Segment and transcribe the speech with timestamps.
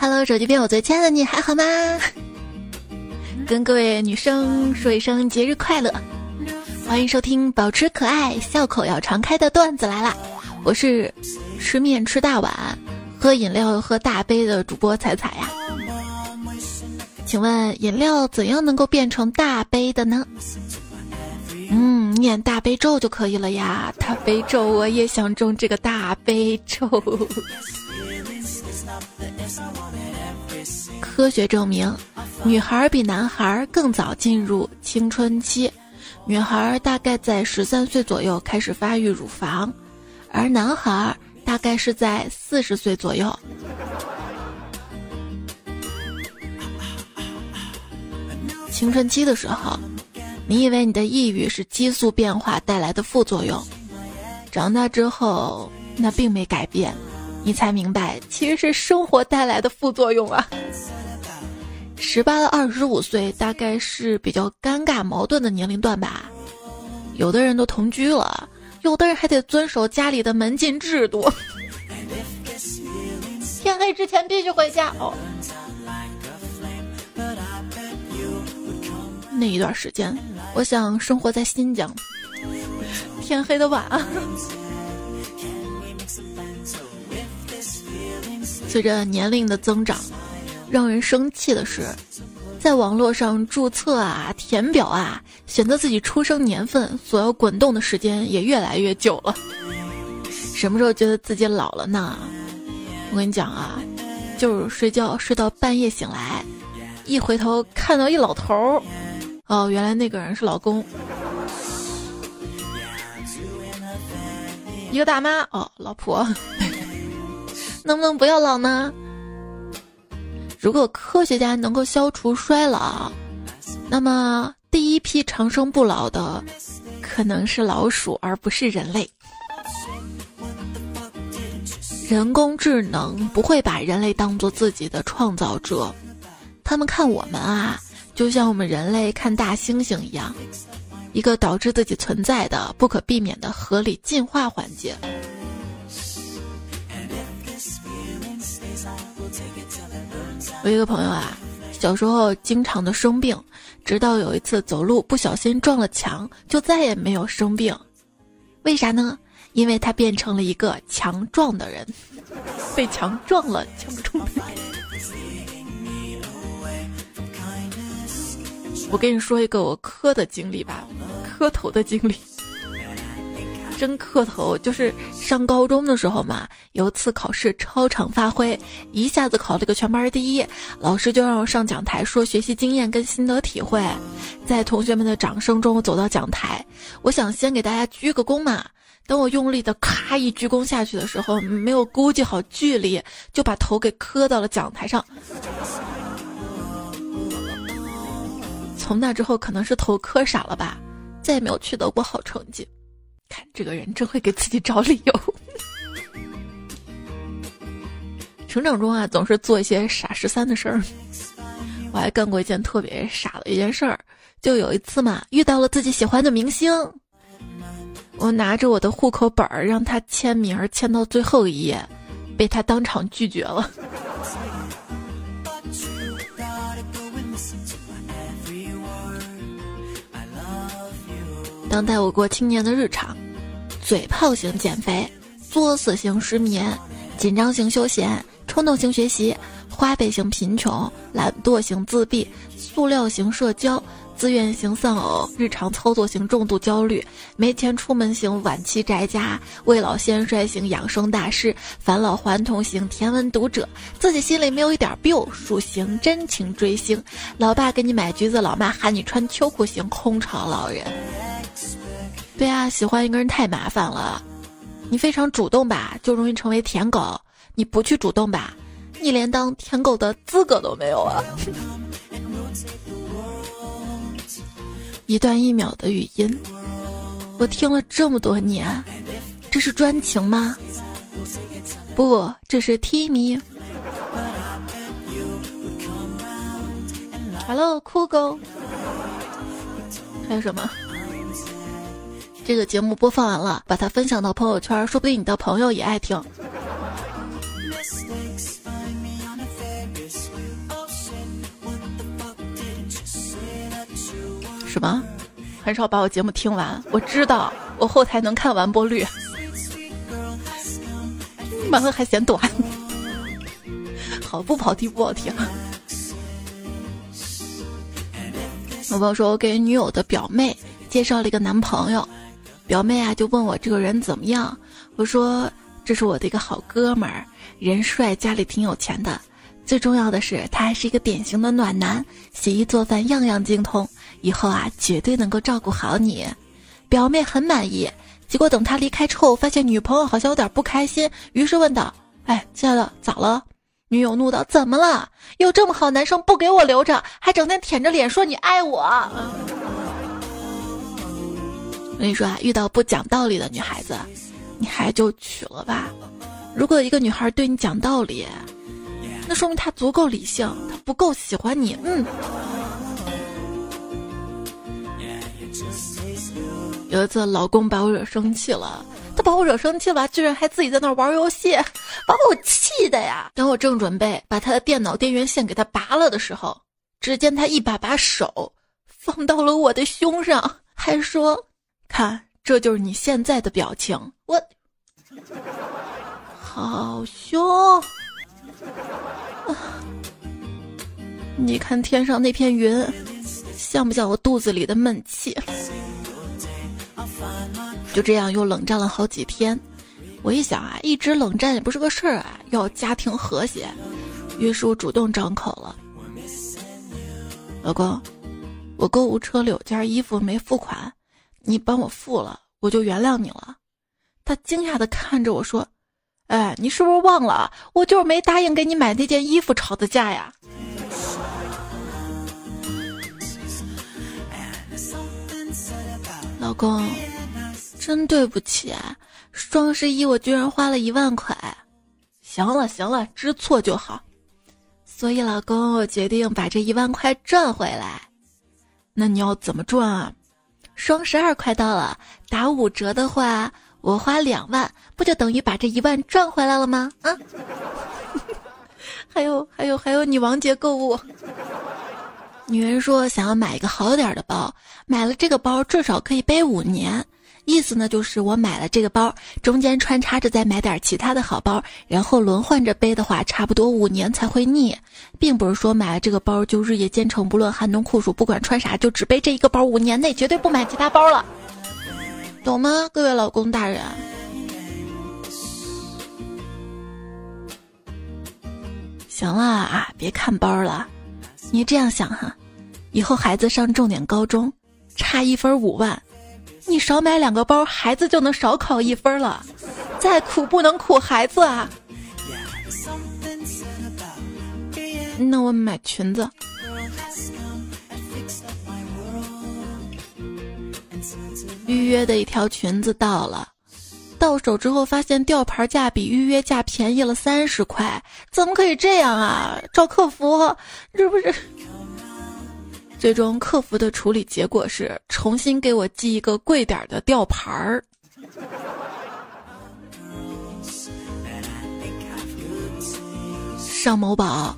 [0.00, 1.64] Hello，手机边我最亲爱的你还好吗？
[3.46, 5.92] 跟各位女生说一声节日快乐，
[6.86, 10.16] 欢迎收听保持可爱、笑口要常开的段子来啦！
[10.62, 11.12] 我是
[11.58, 12.78] 吃面吃大碗、
[13.18, 15.50] 喝饮料喝大杯的主播彩彩呀。
[17.26, 20.24] 请问饮料怎样能够变成大杯的呢？
[21.70, 23.92] 嗯，念大悲咒就可以了呀！
[23.98, 26.88] 大悲咒，我也想中这个大悲咒。
[31.00, 31.94] 科学证明，
[32.44, 35.70] 女孩比男孩更早进入青春期。
[36.24, 39.72] 女孩大概在十三岁左右开始发育乳房，
[40.30, 43.36] 而男孩大概是在四十岁左右。
[48.70, 49.78] 青春期的时候，
[50.46, 53.60] 你以为你的抑郁是激素变化带来的副作用，
[54.52, 56.94] 长大之后那并没改变。
[57.48, 60.46] 你才明白，其实是生活带来的副作用啊！
[61.96, 66.30] 十八到二十五岁大概是比较尴尬矛盾的年龄段吧。
[67.14, 68.46] 有的人都同居了，
[68.82, 71.26] 有的人还得遵守家里的门禁制度。
[73.62, 75.14] 天黑之前必须回家哦。
[79.32, 80.14] 那一段时间，
[80.54, 81.90] 我想生活在新疆，
[83.22, 84.06] 天黑的晚啊。
[88.68, 89.96] 随着年龄的增长，
[90.70, 91.88] 让人生气的是，
[92.60, 99.34] 在网络上注册啊、填表啊、选择自己出生年份，所要滚动的时间也越来越久了。
[100.54, 102.18] 什么时候觉得自己老了呢？
[103.10, 103.80] 我跟你讲啊，
[104.36, 106.44] 就是睡觉睡到半夜醒来，
[107.06, 108.82] 一回头看到一老头儿，
[109.46, 110.82] 哦，原来那个人是老公；
[114.92, 116.26] 一个大妈，哦，老婆。
[117.84, 118.92] 能不能不要老呢？
[120.58, 123.10] 如果科学家能够消除衰老，
[123.88, 126.42] 那么第一批长生不老的
[127.00, 129.08] 可能是老鼠，而不是人类。
[132.08, 135.94] 人工智能不会把人类当做自己的创造者，
[136.64, 137.78] 他们看我们啊，
[138.14, 140.34] 就像我们人类看大猩猩一样，
[141.12, 144.96] 一个导致自己存在的不可避免的合理进化环节。
[150.64, 151.38] 我一个朋友啊，
[151.72, 153.40] 小时候经常的生病，
[153.84, 157.74] 直到有一次走路不小心撞了墙，就再也没有生病。
[158.64, 159.18] 为啥呢？
[159.54, 161.86] 因为他变成了一个强壮的人，
[162.76, 164.26] 被强壮了，强壮。
[168.90, 170.86] 我跟你说一个我磕的经历吧，
[171.24, 172.14] 磕头的经历。
[173.78, 178.58] 真磕头，就是上高中的时候嘛，有一次考试超常发挥，
[178.90, 180.44] 一下子考了个全班第一，
[180.80, 183.80] 老师就让我上讲台说学习经验跟心得体会，
[184.44, 186.66] 在同学们的掌声中我走到讲台，
[187.02, 188.64] 我想先给大家鞠个躬嘛，
[189.06, 193.00] 等我用力的咔一鞠躬下去的时候，没有估计好距离，
[193.32, 195.04] 就把头给磕到了讲台上，
[198.76, 200.76] 从那之后可能是头磕傻了吧，
[201.22, 202.66] 再也没有取得过好成绩。
[203.28, 205.14] 看这个人真会给自己找理由。
[208.48, 210.82] 成长中啊，总是做一些傻十三的事儿。
[211.92, 213.98] 我还干过一件特别傻的一件事儿，
[214.40, 216.72] 就有一次嘛，遇到了自己喜欢的明星，
[218.16, 221.80] 我拿着我的户口本儿让他签名，签到最后一页，
[222.36, 223.70] 被他当场拒绝了。
[231.70, 233.14] 当代我国青年的日常：
[233.84, 235.06] 嘴炮型减肥、
[235.50, 236.76] 作死型失眠、
[237.18, 239.36] 紧张型休闲、冲动型学习、
[239.68, 243.80] 花呗型贫穷、懒惰型自闭、塑料型社交、
[244.16, 247.06] 自愿型丧偶、日常操作型重度焦虑、
[247.36, 253.68] 没钱出门型晚期宅家、未老先衰型养生大师、返老还童型甜文读者、
[254.00, 257.00] 自己心里没有一点 biu 属型真情追星、
[257.36, 260.82] 老爸给你买橘子，老妈喊你穿秋裤型空巢老人。
[262.38, 264.22] 对啊，喜欢一个人太麻烦了。
[264.88, 267.20] 你非常主动吧，就容易成为舔狗；
[267.56, 268.54] 你不去主动吧，
[269.00, 271.22] 你连当舔狗的资格都没有啊！
[275.06, 276.38] 一段一秒的语音，
[277.38, 278.84] 我听了这么多年，
[279.50, 280.56] 这是专情吗？
[281.96, 283.36] 不，这是 T 迷。
[287.48, 288.38] Hello，酷狗。
[290.28, 290.70] 还有什么？
[292.48, 296.18] 这个节目播放完了，把它分享到朋友圈，说不定你的朋友也爱听。
[304.66, 305.02] 什么？
[305.62, 309.06] 很少把我节目听完，我知道，我后台能看完播率，
[311.70, 312.40] 完了还嫌短。
[314.26, 315.46] 好，不跑题不跑题了。
[318.88, 320.56] 我朋友说，我给女友的表妹
[320.88, 322.08] 介绍了一个男朋友，
[322.68, 324.56] 表妹啊就问我这个人怎么样，
[324.96, 325.50] 我说
[325.86, 327.24] 这是我的一个好哥们儿，
[327.58, 329.18] 人帅，家里挺有钱的，
[329.64, 333.88] 最重要的是他还是一个典型的暖男，洗衣做饭样样精通，
[334.20, 336.26] 以后啊绝对能够照顾好你。
[336.90, 337.90] 表妹很满意，
[338.28, 341.92] 结果等他离开之后，发现女朋友好像有点不开心，于是问道
[342.26, 343.42] ：“哎，亲爱的，咋了？”
[343.88, 345.08] 女友怒道：“怎么了？
[345.38, 348.86] 有这么好男生不给我留着，还整天舔着脸说你爱我。
[351.98, 353.98] ”我跟你说啊，遇到不讲道理的女孩子，
[354.56, 355.88] 你还就娶了吧。
[356.54, 358.24] 如果一个女孩对你讲道理，
[359.26, 361.76] 那说明她足够理性，她不够喜欢你。
[361.82, 362.06] 嗯。
[366.88, 368.86] 有一次，老公把我惹生气了。
[369.16, 371.52] 他把我惹生气了，居然还自己在那玩游戏，
[372.06, 373.28] 把我气的呀！
[373.34, 376.56] 等我正准备把他的电脑电源线给他拔了的时候，
[377.00, 378.52] 只见他一把把手
[378.86, 381.36] 放到了我的胸上，还说
[381.88, 384.40] ：“看，这就是你现在的表情。”我
[386.40, 387.82] 好凶！
[391.36, 392.84] 你看天上那片云，
[393.56, 395.36] 像不像我肚子里的闷气？
[397.94, 399.58] 就这样又冷战了好几天，
[400.22, 403.68] 我一想啊，一直冷战也不是个事儿啊，要家庭和谐，
[404.38, 405.76] 于是我主动张口了
[407.62, 408.00] ：“老公，
[408.76, 410.92] 我购物车里有件衣服没付款，
[411.40, 413.56] 你帮我付了，我就原谅你了。”
[414.24, 415.66] 他惊讶的看着我说
[416.28, 420.32] ：“哎，你是不是忘了，我就是没答应给你买那件衣服吵的架呀？”
[426.40, 426.86] 老公。
[427.80, 428.74] 真对不起，
[429.32, 431.34] 双十一我居然花了一万块。
[432.20, 434.02] 行了行了，知错就好。
[434.84, 438.02] 所以老公，我决定把这一万块赚回来。
[438.92, 440.12] 那你要怎么赚啊？
[440.78, 441.98] 双十二快到了，
[442.28, 446.88] 打五折的话，我花两万，不就等于把这一万赚回来了吗？
[447.02, 447.10] 啊！
[449.12, 450.96] 还有还有还有，女王节购物。
[452.46, 454.54] 女人说想要买一个好点的包，
[454.86, 457.04] 买了这个包至少可以背五年。
[457.48, 464.76] 意思呢，就是我买了这个包，中间穿插着再买点其他的好包，然后轮换着背的话，差不多五年才会腻，
[465.18, 471.24] 并不是说买了这个包就日夜兼程，不论寒冬酷暑，不管穿啥就只背这一个包，五年内绝对不买其他包了，
[472.44, 473.80] 懂吗，各位老公大人？
[479.08, 480.86] 行了啊，别看包了，
[481.50, 482.36] 你这样想哈，
[482.92, 484.52] 以后孩子上重点高中，
[484.96, 486.02] 差一分五万。
[486.68, 489.44] 你少买两个包，孩子就能少考一分了。
[489.98, 491.68] 再苦不能苦孩子啊！
[495.16, 496.28] 那我买裙子。
[501.66, 503.48] 预约的一条裙子到了，
[504.18, 509.58] 到手之后发现吊牌价比预约价便宜了三十块，怎么可以这样啊？
[509.72, 510.56] 找客服，
[510.94, 511.34] 这不是？
[512.98, 517.82] 最终客服的处理结果是重新给我寄一个贵点的吊牌儿。
[523.58, 524.56] 上某宝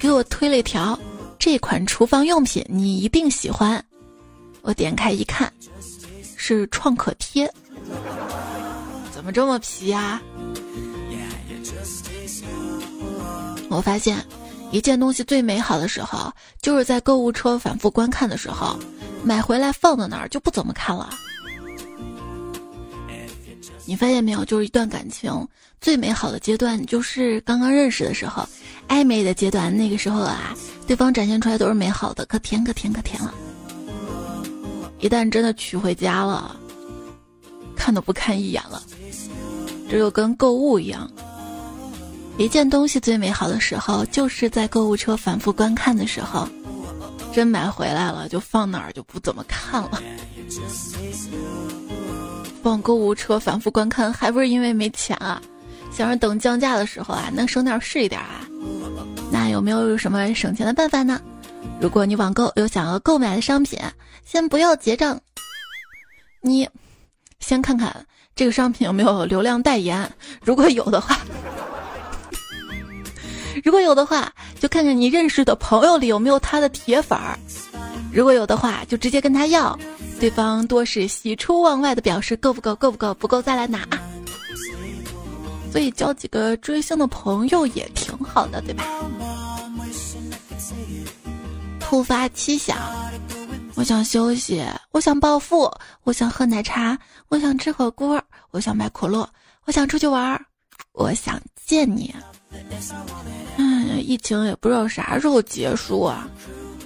[0.00, 0.98] 给我推了一条，
[1.38, 3.84] 这款厨房用品你一定喜欢。
[4.62, 5.52] 我点开一看，
[6.36, 7.46] 是创可贴，
[9.12, 10.22] 怎么这么皮呀？
[13.68, 14.16] 我发现。
[14.74, 18.76] 一件东西最美好的时候，就是在购物车反复观看的时候，
[19.22, 21.10] 买回来放在那儿就不怎么看了。
[23.84, 24.44] 你发现没有？
[24.44, 25.30] 就是一段感情
[25.80, 28.44] 最美好的阶段，就是刚刚认识的时候，
[28.88, 29.72] 暧昧的阶段。
[29.76, 30.52] 那个时候啊，
[30.88, 33.32] 对方展现出来都是美好的，可甜可甜可甜了。
[34.98, 36.56] 一旦真的娶回家了，
[37.76, 38.82] 看都不看一眼了，
[39.88, 41.08] 这就跟购物一样。
[42.36, 46.48] 一件东西最美好的时候，就是在购物车反复观看的时候。
[47.32, 50.00] 真买回来了，就放那儿，就不怎么看了。
[52.62, 55.42] 放购物车反复观看，还不是因为没钱啊？
[55.90, 58.46] 想着等降价的时候啊，能省点是一点啊。
[59.32, 61.20] 那有没有什么省钱的办法呢？
[61.80, 63.78] 如果你网购有想要购买的商品，
[64.24, 65.20] 先不要结账，
[66.40, 66.68] 你
[67.40, 70.08] 先看看这个商品有没有流量代言，
[70.44, 71.18] 如果有的话。
[73.64, 74.30] 如果有的话，
[74.60, 77.34] 就看看你认识的朋友里有没有他的铁粉儿；
[78.12, 79.76] 如果有的话，就直接跟他要。
[80.20, 83.88] 对方多是喜出望外的表示够不够，够不够，不够再来拿。
[85.72, 88.84] 所以交几个追星的朋友也挺好的，对吧？
[91.80, 92.76] 突发奇想，
[93.76, 99.26] 我想休息，我想暴富，我想喝奶茶，我想吃火锅，我想买可乐，
[99.64, 100.44] 我想出去玩儿，
[100.92, 102.14] 我想见你。
[103.56, 106.28] 嗯，疫情也不知道啥时候结束啊！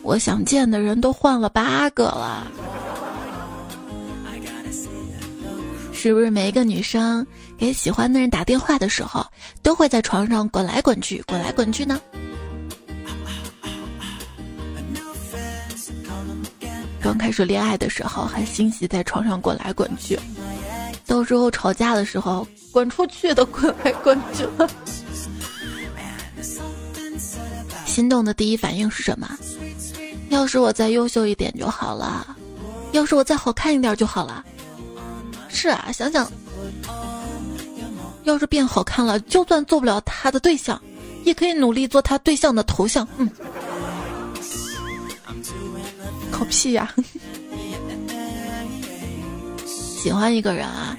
[0.02, 2.46] 我想见的人都换了八个了。
[5.92, 7.26] 是不是每一个女生
[7.58, 9.26] 给喜欢的人打电话的时候，
[9.62, 12.00] 都会在床上滚来滚去、滚来滚去呢？
[17.00, 20.18] 刚开始恋爱的时候还欣喜在床上滚来滚去，
[21.06, 24.70] 到时候吵架的时候滚出去都滚来滚去了。
[27.98, 29.28] 心动的第一反应是什么？
[30.28, 32.36] 要是我再优秀一点就好了，
[32.92, 34.44] 要是我再好看一点就好了。
[35.48, 36.30] 是啊，想想，
[38.22, 40.80] 要是变好看了，就算做不了他的对象，
[41.24, 43.04] 也可以努力做他对象的头像。
[43.16, 43.28] 嗯，
[46.30, 46.94] 狗屁呀！
[49.66, 50.96] 喜欢一个人啊，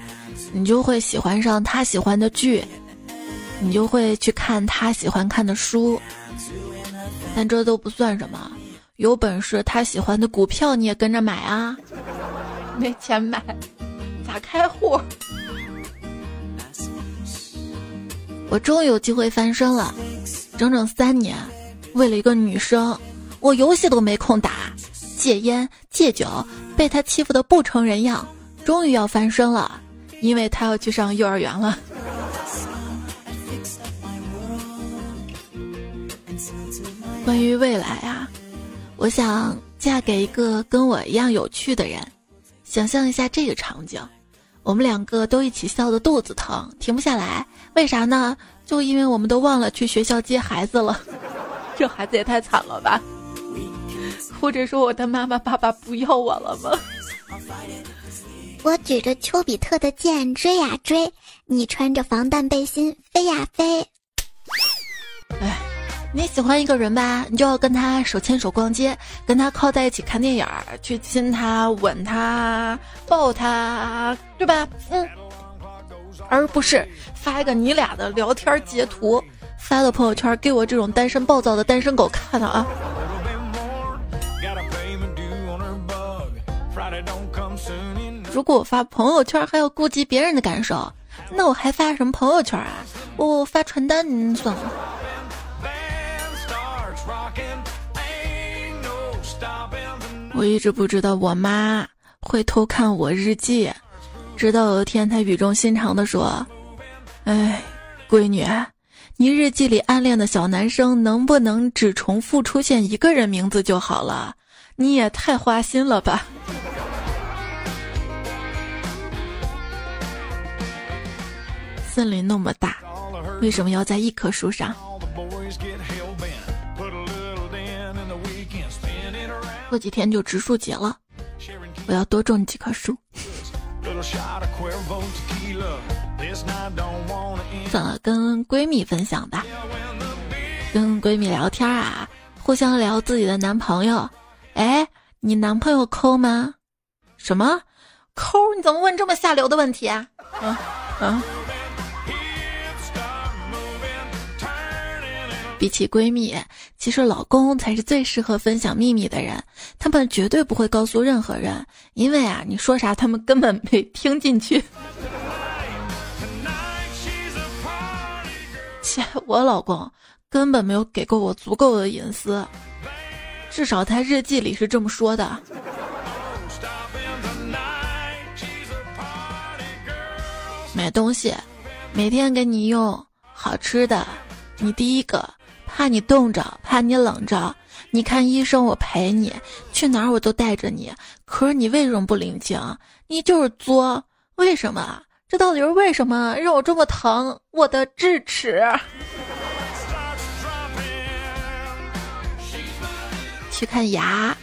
[0.52, 2.62] 你就会喜欢上他喜欢的剧，
[3.62, 5.98] 你就会去看他喜欢看的书，
[7.40, 8.52] 但这都不算什么。
[8.98, 11.74] 有本事他喜欢的股票你也跟着买啊？
[12.78, 13.42] 没钱买。
[14.28, 15.00] 咋开户？
[18.50, 19.96] 我终于有机会翻身了，
[20.58, 21.38] 整整三年，
[21.94, 23.00] 为了一个女生，
[23.40, 24.52] 我游戏都没空打，
[25.18, 26.28] 戒烟戒酒，
[26.76, 28.28] 被他欺负的不成人样，
[28.66, 29.80] 终于要翻身了，
[30.20, 31.80] 因为他要去上幼儿园了。
[37.26, 38.28] 关于未来啊，
[38.96, 42.02] 我想嫁给一个跟我一样有趣的人，
[42.64, 44.02] 想象一下这个场景。
[44.64, 47.46] 我们两个都一起笑得肚子疼，停不下来，
[47.76, 48.36] 为啥呢？
[48.66, 51.00] 就因为我们都忘了去学校接孩子了，
[51.78, 53.02] 这孩子也太惨了吧！
[54.40, 56.72] 或者说我的妈妈爸爸不要我了吗？
[58.64, 61.12] 我举着丘比特的箭追呀追，
[61.46, 63.82] 你穿着防弹背心飞呀飞。
[65.40, 65.69] 哎。
[66.12, 68.98] 你喜欢一个人吧，你就要跟他手牵手逛街，
[69.28, 70.46] 跟他靠在一起看电影，
[70.82, 74.68] 去亲他、吻他、抱他，对吧？
[74.90, 75.08] 嗯，
[76.28, 79.24] 而不是发一个你俩的聊天截图
[79.60, 82.66] 发到朋友圈给我这种单身暴躁的单身狗看的啊！
[88.34, 90.92] 如果我发朋友圈还要顾及别人的感受，
[91.30, 92.78] 那我还发什么朋友圈啊？
[93.16, 94.62] 我发传单算了。
[100.40, 101.86] 我一直不知道我妈
[102.22, 103.70] 会偷看我日记，
[104.38, 106.48] 直到有一天她语重心长地说
[107.28, 107.62] ：“哎，
[108.10, 108.48] 闺女，
[109.18, 114.34] 你日记里暗恋的小男生能不能只重复出现一个人名字就好了？
[114.78, 116.26] 你也太花心了吧！”
[121.92, 122.78] 森林那么大，
[123.42, 124.74] 为什么要在一棵树上？
[129.70, 130.98] 过几天就植树节了，
[131.88, 132.98] 我要多种几棵树。
[137.70, 139.46] 算了，跟闺蜜分享吧。
[140.74, 142.10] 跟闺蜜聊天啊，
[142.42, 144.10] 互相聊自己的男朋友。
[144.56, 144.88] 哎，
[145.20, 146.54] 你男朋友抠吗？
[147.18, 147.62] 什么
[148.16, 148.38] 抠？
[148.56, 150.06] 你怎么问这么下流的问题啊？
[150.42, 150.60] 啊
[151.00, 151.24] 啊！
[155.60, 156.36] 比起闺蜜，
[156.78, 159.44] 其实老公才是最适合分享秘密的人。
[159.78, 164.64] 他们绝对不会告诉任何人，因为啊，你说啥他们根本没听进去。
[168.82, 169.92] 切，我老公
[170.30, 172.48] 根本没有给过我足够的隐私，
[173.52, 175.38] 至少他日记里是这么说的。
[180.74, 181.34] 买东西，
[181.92, 184.08] 每天给你用好吃的，
[184.58, 185.30] 你第一个。
[185.80, 187.56] 怕你冻着，怕你冷着，
[187.90, 189.34] 你看医生我陪你，
[189.72, 190.94] 去哪儿我都带着你。
[191.24, 192.60] 可是你为什么不领情？
[193.08, 194.04] 你就是作，
[194.36, 195.02] 为什么？
[195.26, 197.40] 这到底是为什么让我这么疼？
[197.52, 198.62] 我的智齿。
[203.50, 204.36] 去看牙，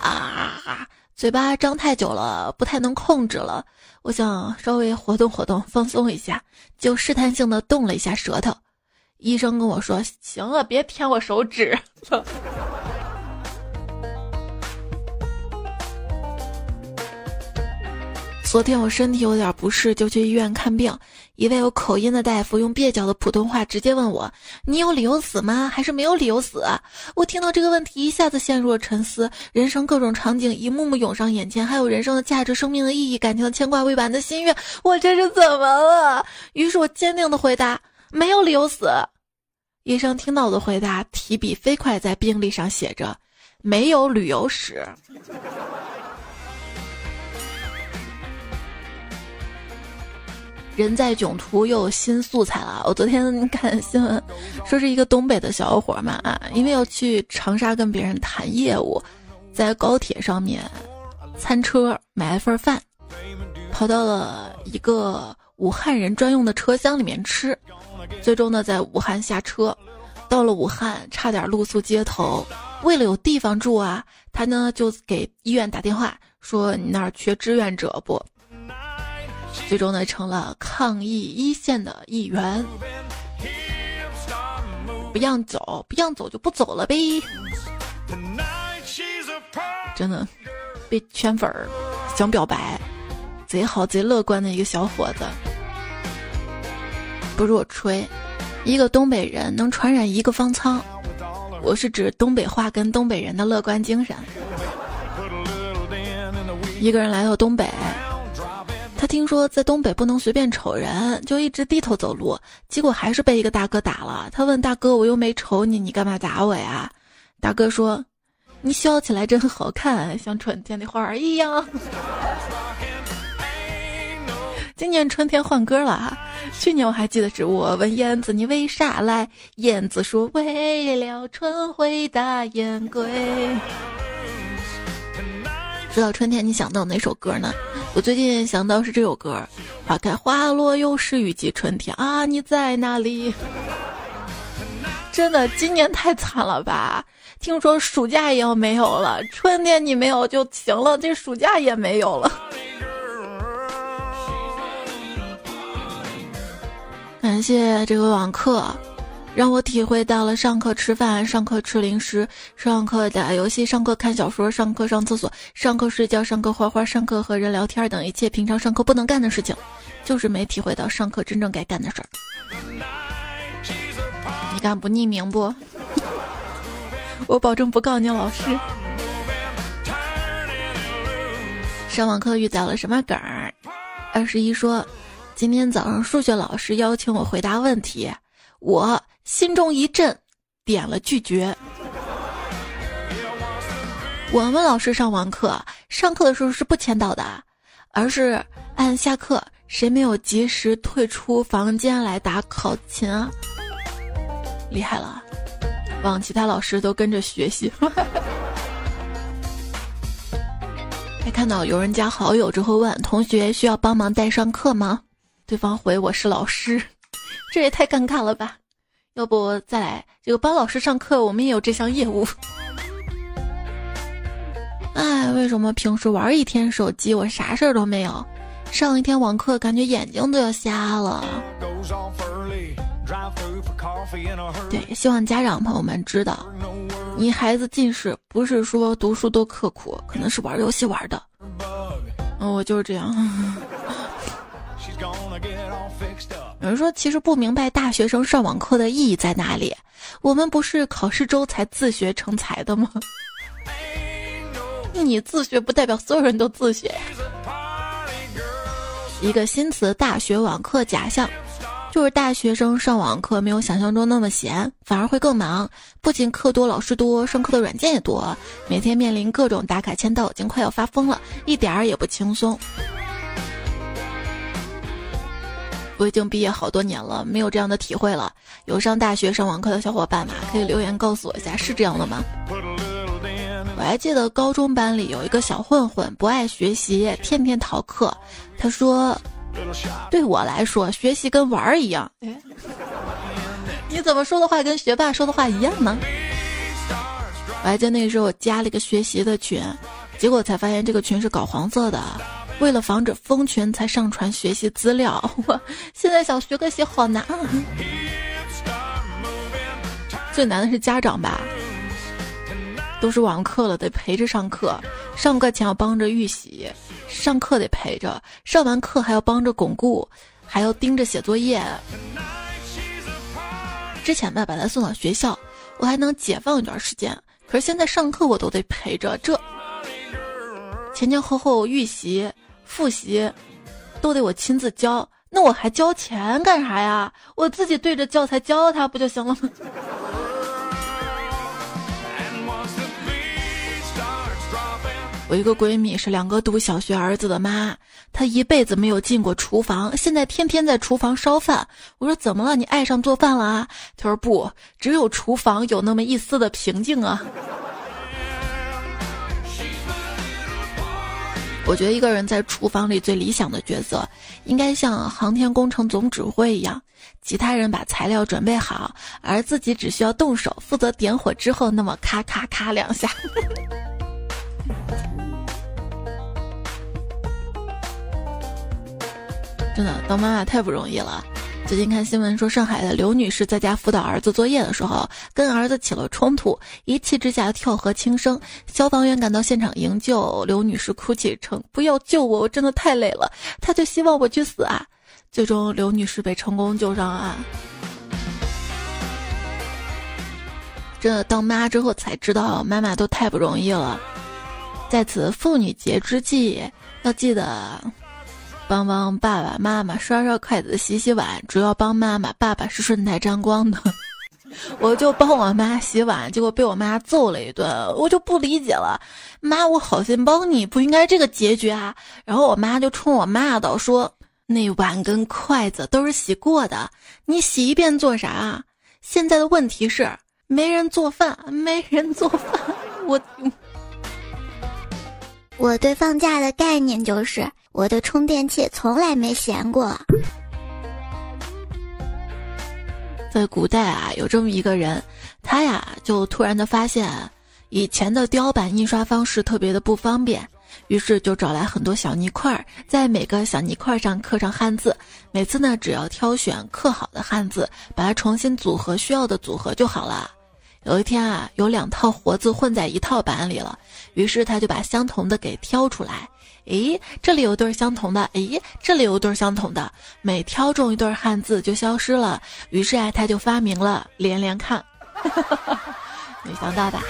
[0.00, 0.84] 啊，
[1.14, 3.64] 嘴巴张太久了，不太能控制了。
[4.02, 6.42] 我想稍微活动活动，放松一下，
[6.76, 8.52] 就试探性的动了一下舌头。
[9.22, 11.78] 医生跟我说：“行了，别舔我手指。
[18.42, 20.92] ”昨天我身体有点不适，就去医院看病。
[21.36, 24.28] 一位有口音的大夫用蹩脚的普通话直接问我
[24.66, 25.70] ：“你有理由死吗？
[25.72, 26.64] 还是没有理由死？”
[27.14, 29.30] 我听到这个问题，一下子陷入了沉思。
[29.52, 36.26] 人生各种场景一幕幕涌上眼前，还有人生的价值、生命的意义、感情的牵挂、未完的心愿，我这是怎么了？
[36.54, 37.80] 于是我坚定的回答
[38.12, 38.88] ：“没有理由死。”
[39.82, 43.16] 医生听到我的回答，提笔飞快在病历上写着
[43.62, 44.86] ：“没有旅游史。”
[50.74, 52.82] 人在囧途又有新素材了。
[52.86, 54.22] 我昨天看新闻，
[54.64, 59.02] 说是一个东北的小伙嘛啊，因为要去长沙跟别人谈业务，
[59.52, 60.62] 在高铁上面
[61.36, 62.80] 餐车买了份饭，
[63.70, 67.56] 跑到了一个武汉人专用的车厢里面吃，
[68.20, 69.76] 最终呢在武汉下车，
[70.28, 72.46] 到了武汉差点露宿街头，
[72.82, 78.20] 为了有地方住啊，他呢就给医院打电话说你那儿缺志愿者不？
[79.68, 82.64] 最终呢，成了抗疫一线的一员。
[85.12, 87.20] 不让走，不让走就不走了呗。
[89.94, 90.26] 真的，
[90.88, 91.68] 被圈粉儿，
[92.16, 92.80] 想表白，
[93.46, 95.51] 贼好贼乐观的一个小伙子。
[97.36, 98.06] 不是我吹，
[98.64, 100.80] 一个东北人能传染一个方舱。
[101.62, 104.16] 我是指东北话跟东北人的乐观精神。
[106.80, 107.68] 一个人来到东北。
[108.96, 114.28] 他听说在东北不能随便瞅人，就一直低头走路，结果还是被一个大哥打了。
[114.30, 116.88] 他问大哥：“我又没瞅你，你干嘛打我呀？”
[117.40, 118.04] 大哥说
[118.62, 121.66] ：“你笑起来真好看，像春天的花儿一样。”
[124.82, 126.18] 今年春天换歌了啊！
[126.58, 133.06] 去年我还记得是我问燕子你为啥来，燕子说为了春回大雁归。
[135.92, 137.52] 说到春天，你想到哪首歌呢？
[137.94, 139.40] 我最近想到是这首歌，
[139.86, 143.32] 花开花落又是雨季春天啊，你在哪里？
[145.12, 147.04] 真的，今年太惨了吧？
[147.38, 152.28] 听说暑假也要没有了，春天你没有就行了，这暑假也没有了。
[157.22, 158.64] 感谢这个网课。
[159.32, 169.56] 让我体会到了上课吃饭、上课吃零食、上课打游戏、上课看小说、上课上厕所、上课睡觉、上课画画、上课和人聊天等一切平常上课不能干的事情，
[170.04, 172.08] 就是没体会到上课真正该干的事儿。
[174.52, 175.54] 你敢不匿名不？
[177.28, 178.42] 我保证不告你老师。
[181.88, 183.54] 上网课遇到了什么梗儿？
[184.12, 184.86] 二十一说，
[185.34, 188.10] 今天早上数学老师邀请我回答问题，
[188.60, 189.00] 我。
[189.24, 190.16] 心中一震，
[190.64, 191.56] 点了拒绝。
[194.32, 197.24] 文文老师上完课，上课的时候是不签到的，
[197.92, 203.30] 而是按下课，谁没有及时退出房间来打考勤啊？
[204.72, 205.22] 厉害了，
[206.02, 207.72] 望其他老师都跟着学习。
[211.22, 215.00] 还看到有人加好友之后问同学需要帮忙代上课吗？
[215.46, 216.82] 对方回我是老师，
[217.52, 218.56] 这也太尴尬了吧。
[219.14, 222.26] 要不再来这个帮老师上课，我们也有这项业务。
[224.94, 228.24] 哎，为什么平时玩一天手机，我啥事儿都没有？
[228.70, 231.22] 上一天网课，感觉眼睛都要瞎了。
[234.70, 236.46] 对，希望家长朋友们知道，
[237.16, 241.22] 你孩子近视不是说读书多刻苦，可能是玩游戏玩的。
[242.40, 243.14] 嗯，我就是这样。
[245.00, 249.74] 有人说，其实不明白大学生上网课的意义在哪里。
[250.20, 252.90] 我们不是考试周才自学成才的吗？
[254.92, 256.94] 你自学不代表所有人都自学。
[259.20, 261.28] 一个新词“大学网课”假象，
[261.90, 265.68] 就是大学生上网课没有想象中那么闲，反而会更忙。
[266.00, 268.36] 不仅课多、老师多，上课的软件也多，
[268.68, 272.58] 每天面临各种打卡签到，已经快要发疯了，一点儿也不轻松。
[276.02, 278.32] 我已经毕业好多年了，没有这样的体会了。
[278.64, 280.34] 有上大学上网课的小伙伴吗？
[280.50, 282.24] 可以留言告诉我一下，是这样的吗？
[283.76, 288.12] 我还记得高中班里有一个小混混，不爱学习，天天逃课。
[288.58, 289.16] 他说
[290.10, 292.10] ：“对我来说，学习跟玩儿一样。”
[293.88, 295.96] 你怎么说的话跟学霸说的话一样呢？
[297.62, 299.62] 我还记得那个时候我加了一个学习的群，
[300.18, 302.02] 结果才发现这个群是搞黄色的。
[302.60, 305.20] 为了防止封群，才上传学习资料。
[305.46, 305.60] 我
[305.94, 307.36] 现在想学个习好难啊！
[310.32, 311.40] 最难的是家长吧，
[313.00, 314.78] 都是网课了，得陪着上课，
[315.16, 316.70] 上课前要帮着预习，
[317.08, 320.08] 上课得陪着，上完课还要帮着巩固，
[320.46, 321.62] 还要盯着写作业。
[324.04, 325.38] 之前吧，把他送到学校，
[325.78, 327.16] 我还能解放一段时间。
[327.46, 329.38] 可是现在上课我都得陪着，这
[330.94, 332.30] 前前后后预习、
[332.74, 333.30] 复习
[334.00, 337.12] 都得我亲自教，那我还交钱干啥呀？
[337.36, 339.50] 我自己对着教材教他不就行了吗？
[345.28, 347.76] 我一个闺蜜是两个读小学儿子的妈，
[348.10, 351.68] 她一辈子没有进过厨房，现在天天在厨房烧饭。
[351.98, 352.56] 我说怎么了？
[352.56, 353.68] 你爱上做饭了啊？
[353.98, 357.22] 她说不，只有厨房有那么一丝的平静啊。
[361.72, 364.06] 我觉得一个人在厨房里最理想的角色，
[364.44, 366.78] 应该像航天工程总指挥一样，
[367.22, 373.08] 其他人把材料准备好，而自己只需要动手，负责点火之后，那么咔咔咔两下。
[379.74, 381.24] 真的当妈妈太不容易了。
[381.72, 388.38] 最近看新闻说，上海的刘女士在家辅导儿子作业的时候，跟儿子起了冲突，一气之下跳河轻生。
[388.70, 393.32] 消防员赶到现场营救，刘女士哭泣称：“不要救我，我真的太累了。”
[393.62, 394.84] 她就希望我去死啊！
[395.30, 397.34] 最终，刘女士被成功救上岸。
[401.00, 403.98] 这当妈之后才知道，妈妈都太不容易了。
[404.90, 406.62] 在此妇女节之际，
[407.02, 407.82] 要记得。
[408.72, 413.78] 帮帮爸爸妈妈刷刷筷子洗洗碗，主要帮妈妈，爸爸是顺带沾光的。
[414.80, 418.98] 我就帮我妈洗碗，结果被我妈揍了一顿，我就不理解了。
[419.42, 421.94] 妈，我好心帮你，不应该这个结局啊！
[422.24, 424.10] 然后我妈就冲我骂道：“说
[424.46, 426.88] 那碗跟筷子都是洗过的，
[427.26, 428.64] 你洗一遍做啥？
[429.02, 430.10] 现在的问题是
[430.46, 432.58] 没人做饭，没人做饭。
[433.06, 433.20] 我
[435.58, 439.98] 我对放假的概念就是。”我的充电器从来没闲过。
[443.32, 445.02] 在古代啊，有这么一个人，
[445.42, 447.10] 他呀就突然的发现，
[447.70, 450.46] 以前的雕版印刷方式特别的不方便，
[450.88, 454.94] 于是就找来很多小泥块，在每个小泥块上刻上汉字。
[455.30, 460.30] 每次呢，只要挑选刻好的汉字，把它重新组合需要的组合就好了。
[460.84, 463.78] 有一天啊，有两套活字混在一套版里了，
[464.12, 466.28] 于是他就把相同的给挑出来。
[466.66, 472.40] 诶，这里有对相同的，诶，这里有对相同的，每挑中一对汉字就消失了。
[472.70, 474.84] 于是啊，他就发明了连连看，
[476.44, 477.02] 没想到吧？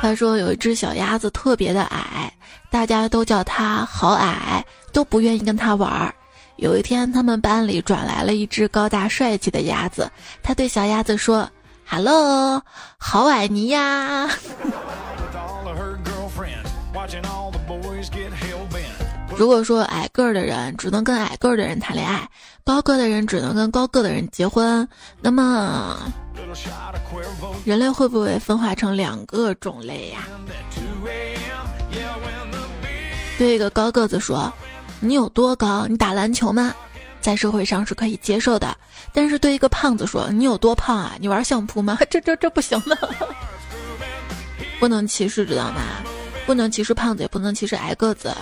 [0.00, 2.32] 他说有一只小鸭子特别的矮，
[2.70, 6.14] 大家都叫它好矮，都不愿意跟它玩儿。
[6.56, 10.10] 有一天，他们班里转来了一只高大帅气的鸭子，
[10.42, 11.46] 他对小鸭子说。
[11.92, 12.62] Hello，
[12.98, 14.30] 好矮你呀！
[19.36, 22.28] 如果说矮个儿的人只能跟矮个儿的人谈恋爱，
[22.64, 24.88] 高个的人只能跟高个的人结婚，
[25.20, 25.96] 那么
[27.64, 30.20] 人类会不会分化成两个种类呀？
[33.36, 34.52] 对一个高个子说
[35.00, 35.88] ：“你有多高？
[35.88, 36.72] 你打篮球吗？”
[37.20, 38.76] 在社会上是可以接受的，
[39.12, 41.14] 但是对一个胖子说你有多胖啊？
[41.20, 41.98] 你玩相扑吗？
[42.10, 42.96] 这这这不行的，
[44.78, 45.80] 不能歧视，知道吗？
[46.46, 48.34] 不能歧视胖子，也不能歧视矮个子。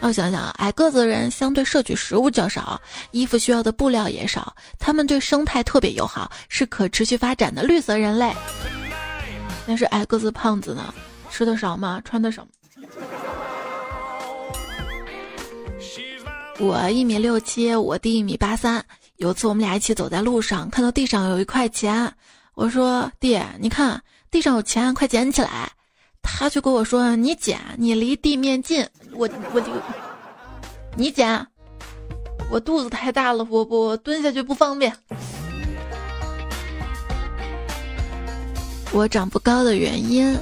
[0.00, 8.32] 我想想，矮个子的人相对摄取食物较少，衣服需要的布料也少，他们对生态特别友好，是可持续发展的绿色人类。
[9.66, 10.94] 但是矮个子胖子呢，
[11.30, 12.00] 吃的少吗？
[12.04, 12.46] 穿的少。
[16.60, 18.84] 我一米六七，我弟一米八三。
[19.18, 22.12] 有次我们俩一起走在路上，看到地上有一块钱，
[22.54, 25.70] 我说：“弟，你看地上有钱，快捡起来。”
[26.20, 29.68] 他就跟我说：“你捡，你离地面近。”我我就
[30.96, 31.46] 你捡，
[32.50, 34.92] 我肚子太大了，我我蹲下去不方便。
[38.90, 40.36] 我长不高的原因，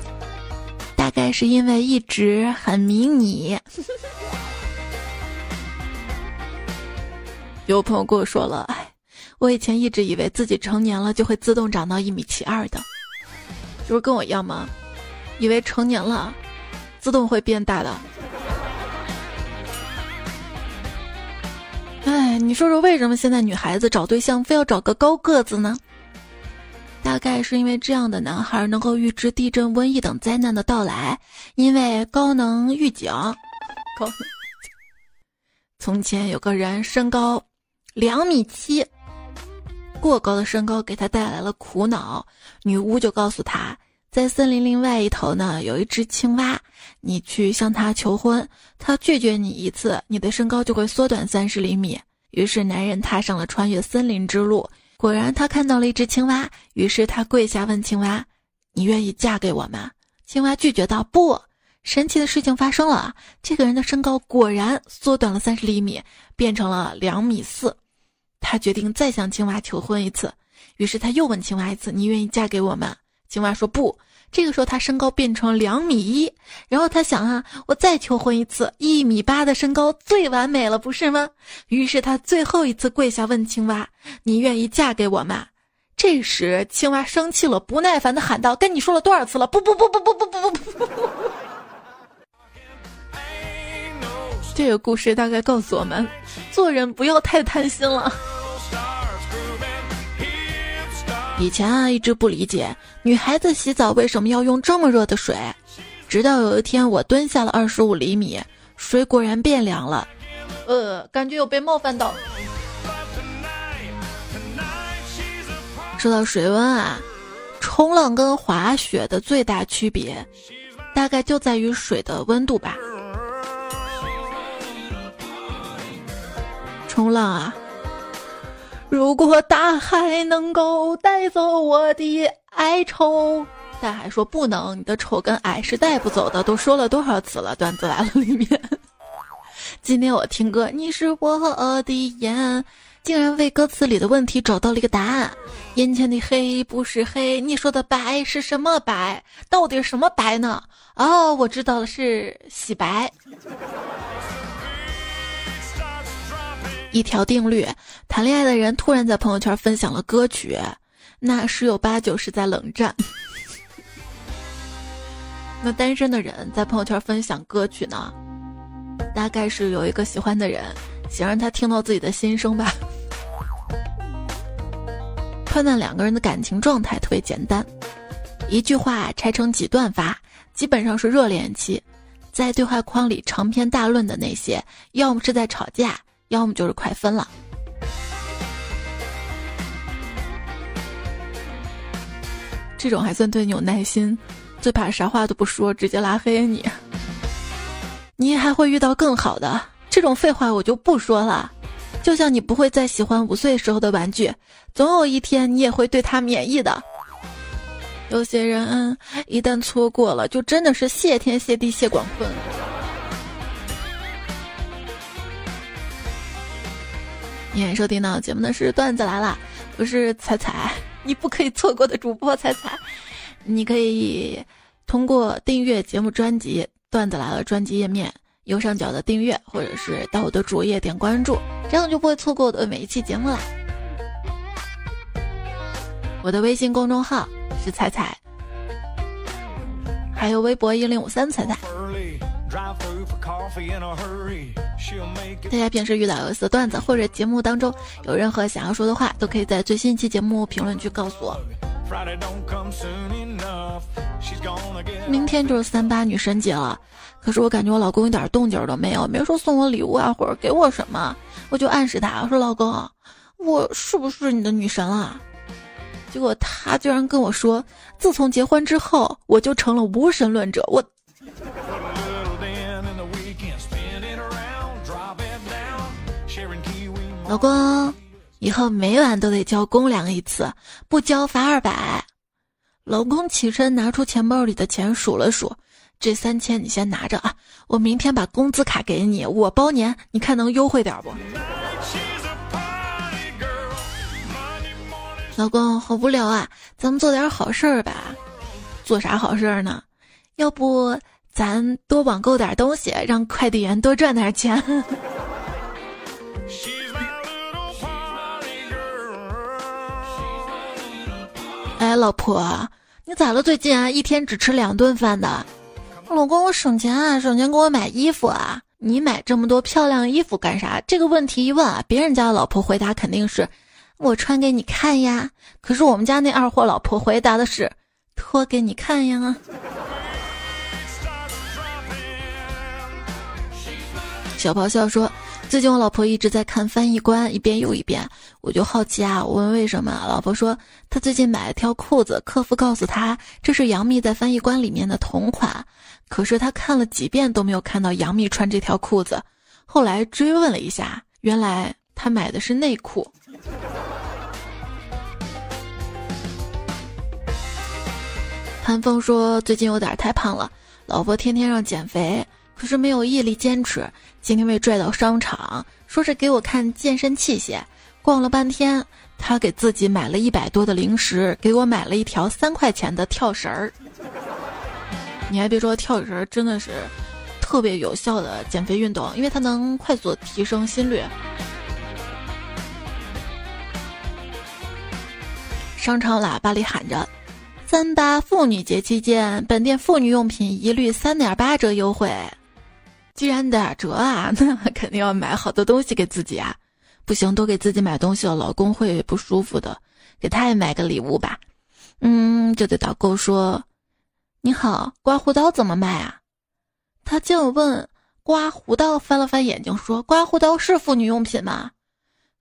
[0.97, 3.59] 大概是因为一直很迷你。
[7.67, 8.89] 有朋友跟我说了，哎，
[9.39, 12.81] 我以前一直以为自己成年了就会自动长到一米七二的，
[13.89, 14.69] 就是跟我一样吗？
[15.41, 16.33] 以为成年了，
[17.01, 17.93] 自动会变大的。
[22.05, 25.77] 哎，你说说为什么现在女孩子找对象非要找个高个子呢？
[27.03, 31.19] 大概是因为这样的男孩能够预知地震、瘟疫等灾难的到来，
[31.57, 33.13] 因为高能预警。
[33.99, 34.09] 高。
[35.79, 37.43] 从前有个人身高。
[37.97, 38.85] 两米七，
[40.03, 42.27] 过高的身高给他带来了苦恼。
[42.63, 43.75] 女巫就告诉他，
[44.11, 46.61] 在森林另外一头呢，有一只青蛙，
[47.01, 48.47] 你去向它求婚，
[48.79, 51.99] 它拒绝你一次，你的身高就会缩短三十厘米。
[52.33, 54.69] 于是男人踏上了穿越森林之路。
[54.99, 58.23] 果然，他看到了一只青蛙，于是他跪下问青蛙
[58.77, 59.91] ：“你愿意嫁给我吗？”
[60.27, 61.41] 青蛙拒绝道：“不。”
[61.83, 66.03] 神奇的事情发生了，这个人的身高果然缩短了三十厘米，
[66.37, 67.75] 变成了两米四。
[68.41, 70.33] 他决定再向青蛙求婚一次，
[70.77, 72.97] 于是他又问青蛙一次：“你愿意嫁给我吗？”
[73.29, 73.99] 青蛙说：“不。”
[74.33, 76.31] 这个时候他身高变成两米一，
[76.69, 81.29] 然后他想啊，我再求婚一次，一米八的身高最完美了，不是吗？
[81.69, 83.89] 于是他最后一次跪下问青蛙
[84.25, 85.47] ：“你愿意嫁给我吗？”
[85.97, 89.47] 这时青蛙生气了，不耐烦的喊道：“跟你说了多少次了？
[89.47, 91.11] 不不不不不不不不不！”
[94.57, 96.09] 这个故事大概告诉我们，
[96.51, 98.11] 做人不要太贪心了。
[101.39, 105.37] 以前啊，一直不理解女孩子洗澡为什么要用这么热的水，
[106.09, 108.41] 直到有一天我蹲下了二十五厘米，
[108.79, 110.09] 水果然变凉了，
[110.67, 112.15] 呃，感觉有被冒犯到。
[115.99, 116.99] 说到水温啊，
[117.61, 120.27] 冲浪跟滑雪的最大区别，
[120.95, 122.75] 大概就在于水的温度吧。
[126.97, 127.55] 冲浪啊。
[128.89, 133.45] 如果大海能够带走我的哀愁，
[133.83, 136.43] 大海说不能，你的丑跟矮是带不走的。
[136.43, 137.55] 都说了多少次了？
[137.55, 138.49] 段子来了里面，
[139.83, 142.65] 今天我听歌，你是我的眼，
[143.03, 145.31] 竟然为歌词里的问题找到了一个答案。
[145.75, 149.23] 眼前的黑不是黑，你说的白是什么白？
[149.51, 150.63] 到底什么白呢？
[150.95, 153.13] 哦，我知道了，是洗白。
[156.97, 157.69] 一条定律：
[158.09, 160.59] 谈恋爱的人突然在朋友圈分享了歌曲，
[161.19, 162.97] 那十有八九是在冷战。
[165.63, 168.11] 那单身的人在朋友圈分享歌曲呢，
[169.15, 170.65] 大概是有一个喜欢的人，
[171.11, 172.73] 想让他听到自己的心声吧。
[175.45, 177.63] 判断两个人的感情状态特别简单，
[178.49, 180.19] 一句话拆成几段发，
[180.55, 181.83] 基本上是热恋期，
[182.33, 186.01] 在对话框里长篇大论的那些，要么是在吵架。
[186.29, 187.29] 要么就是快分了，
[192.77, 194.17] 这种还算对你有耐心，
[194.61, 196.65] 最怕啥话都不说，直接拉黑你。
[198.17, 199.61] 你还会遇到更好的，
[199.91, 201.53] 这种废话我就不说了。
[202.03, 204.33] 就像你不会再喜欢五岁时候的玩具，
[204.75, 206.83] 总有一天你也会对他免疫的。
[208.11, 212.31] 有些人一旦错过了，就真的是谢天谢地谢广坤。
[217.57, 219.39] 今天收听到节目的是段子来了，
[219.79, 222.79] 我是彩彩， 你不可以错过的主播彩彩。
[223.45, 224.39] 你可以
[224.87, 228.13] 通过订阅节目专辑《段子来了》专辑页面
[228.45, 231.39] 右上角的订阅，或者是到我的主页点关注，
[231.71, 233.39] 这样就不会错过我的每一期节目啦。
[236.23, 237.27] 我的微信公众号
[237.65, 238.15] 是彩彩，
[240.17, 241.57] 还有微博一零五三彩彩。
[245.51, 247.73] 大家平时遇到有意思的段子或者节目当中
[248.05, 251.37] 有任何想要说的话，都可以在最新一期节目评论区告诉我。
[255.09, 256.79] 明天就是三八女神节了，
[257.21, 261.15] 可是我感觉我老公一点动静都没有，没说送我礼物啊，或者给我什么，
[261.51, 262.75] 我就暗示他，我说老公，
[263.37, 265.21] 我是不是你的女神了？
[266.17, 267.63] 结果他居然跟我说，
[267.99, 270.83] 自从结婚之后，我就成了无神论者，我。
[277.29, 277.93] 老公，
[278.39, 280.51] 以后每晚都得交公粮一次，
[280.89, 282.03] 不交罚二百。
[282.85, 285.55] 老公起身拿出钱包里的钱数了数，
[286.01, 287.35] 这三千你先拿着啊，
[287.67, 291.13] 我明天把工资卡给你，我包年，你看能优惠点不？
[295.37, 297.93] 老公好无聊啊，咱们做点好事儿吧。
[298.85, 299.83] 做啥好事儿呢？
[300.37, 300.99] 要不
[301.31, 304.63] 咱多网购点东西，让快递员多赚点钱。
[311.79, 312.67] 哎，老婆，
[313.05, 313.43] 你咋了？
[313.43, 315.45] 最近啊，一天只吃两顿饭的。
[316.09, 318.63] 老公，我省钱啊，省钱给我买衣服啊。
[318.79, 320.83] 你买这么多漂亮衣服干啥？
[320.87, 323.47] 这个问题一问啊，别人家的老婆回答肯定是，
[323.97, 325.31] 我穿给你看呀。
[325.61, 327.71] 可是我们家那二货老婆回答的是，
[328.15, 329.35] 脱给你看呀。
[334.39, 335.11] 小咆哮说，
[335.49, 338.07] 最近我老婆一直在看翻译官，一遍又一遍，
[338.43, 340.57] 我就好奇啊，我问为什么，老婆说
[340.91, 345.65] 她最近买了条裤子，客服告诉她这是杨幂在翻译官里面的同款，
[346.09, 349.21] 可是她看了几遍都没有看到杨幂穿这条裤子，
[349.65, 353.11] 后来追问了一下，原来他买的是内裤。
[358.63, 360.49] 韩风说最近有点太胖了，
[360.87, 362.25] 老婆天天让减肥。
[362.55, 363.87] 可是没有毅力坚持，
[364.23, 367.61] 今天被拽到商场，说是给我看健身器械。
[368.01, 368.83] 逛了半天，
[369.19, 373.71] 他给自己买了一百多的零食，给我买了一条三块钱的跳绳儿。
[375.29, 376.71] 你还别说，跳绳儿真的是
[377.43, 381.03] 特别有效的减肥运动，因为它能快速提升心率。
[385.87, 387.09] 商场喇叭里喊着
[387.65, 392.13] ：“三八妇女节期间，本店妇女用品一律三点八折优惠。”
[393.15, 396.57] 既然打折啊，那肯定要买好多东西给自己啊！
[397.05, 399.81] 不行，多给自己买东西了，老公会不舒服的。
[400.19, 401.39] 给他也买个礼物吧。
[402.01, 403.63] 嗯，就对导购说
[404.43, 406.17] ：“你好，刮胡刀怎么卖啊？”
[407.07, 407.89] 他就问
[408.25, 411.71] 刮胡刀，翻了翻眼睛说：“刮胡刀是妇女用品吗？”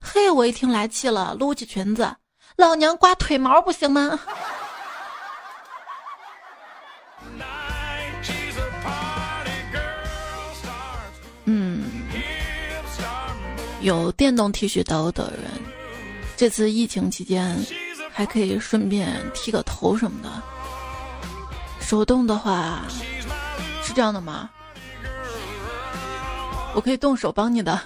[0.02, 2.12] 嘿，我一听来气了，撸起裙子
[2.56, 4.18] ：“老娘刮腿毛不行吗？”
[11.48, 11.84] 嗯
[13.80, 15.44] 有电动剃须刀的人，
[16.36, 17.56] 这次疫情期间
[18.12, 20.28] 还可以顺便剃个头什么的。
[21.80, 22.82] 手动的话
[23.84, 24.50] 是这样的吗？
[26.74, 27.80] 我可以动手帮你的。